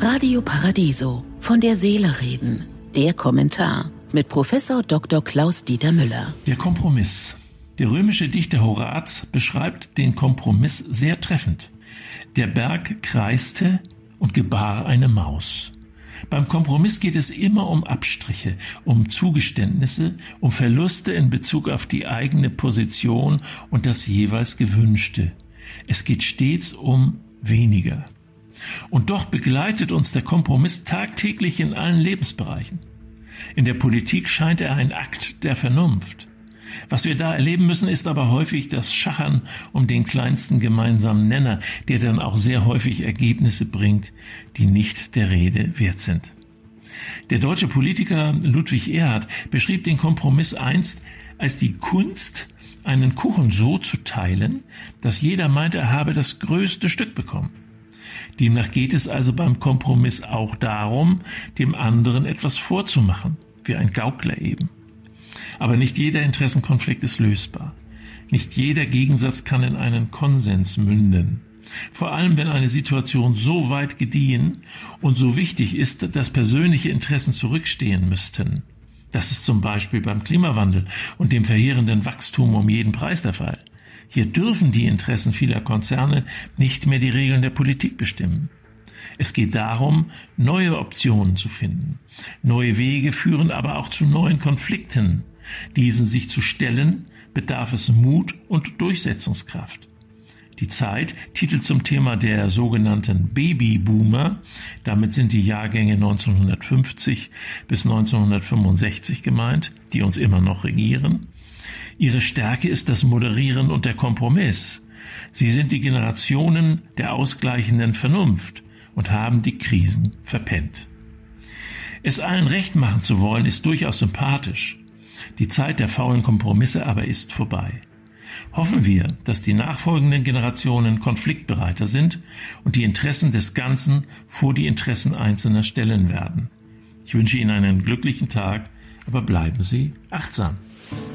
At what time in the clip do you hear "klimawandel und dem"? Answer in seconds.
80.24-81.44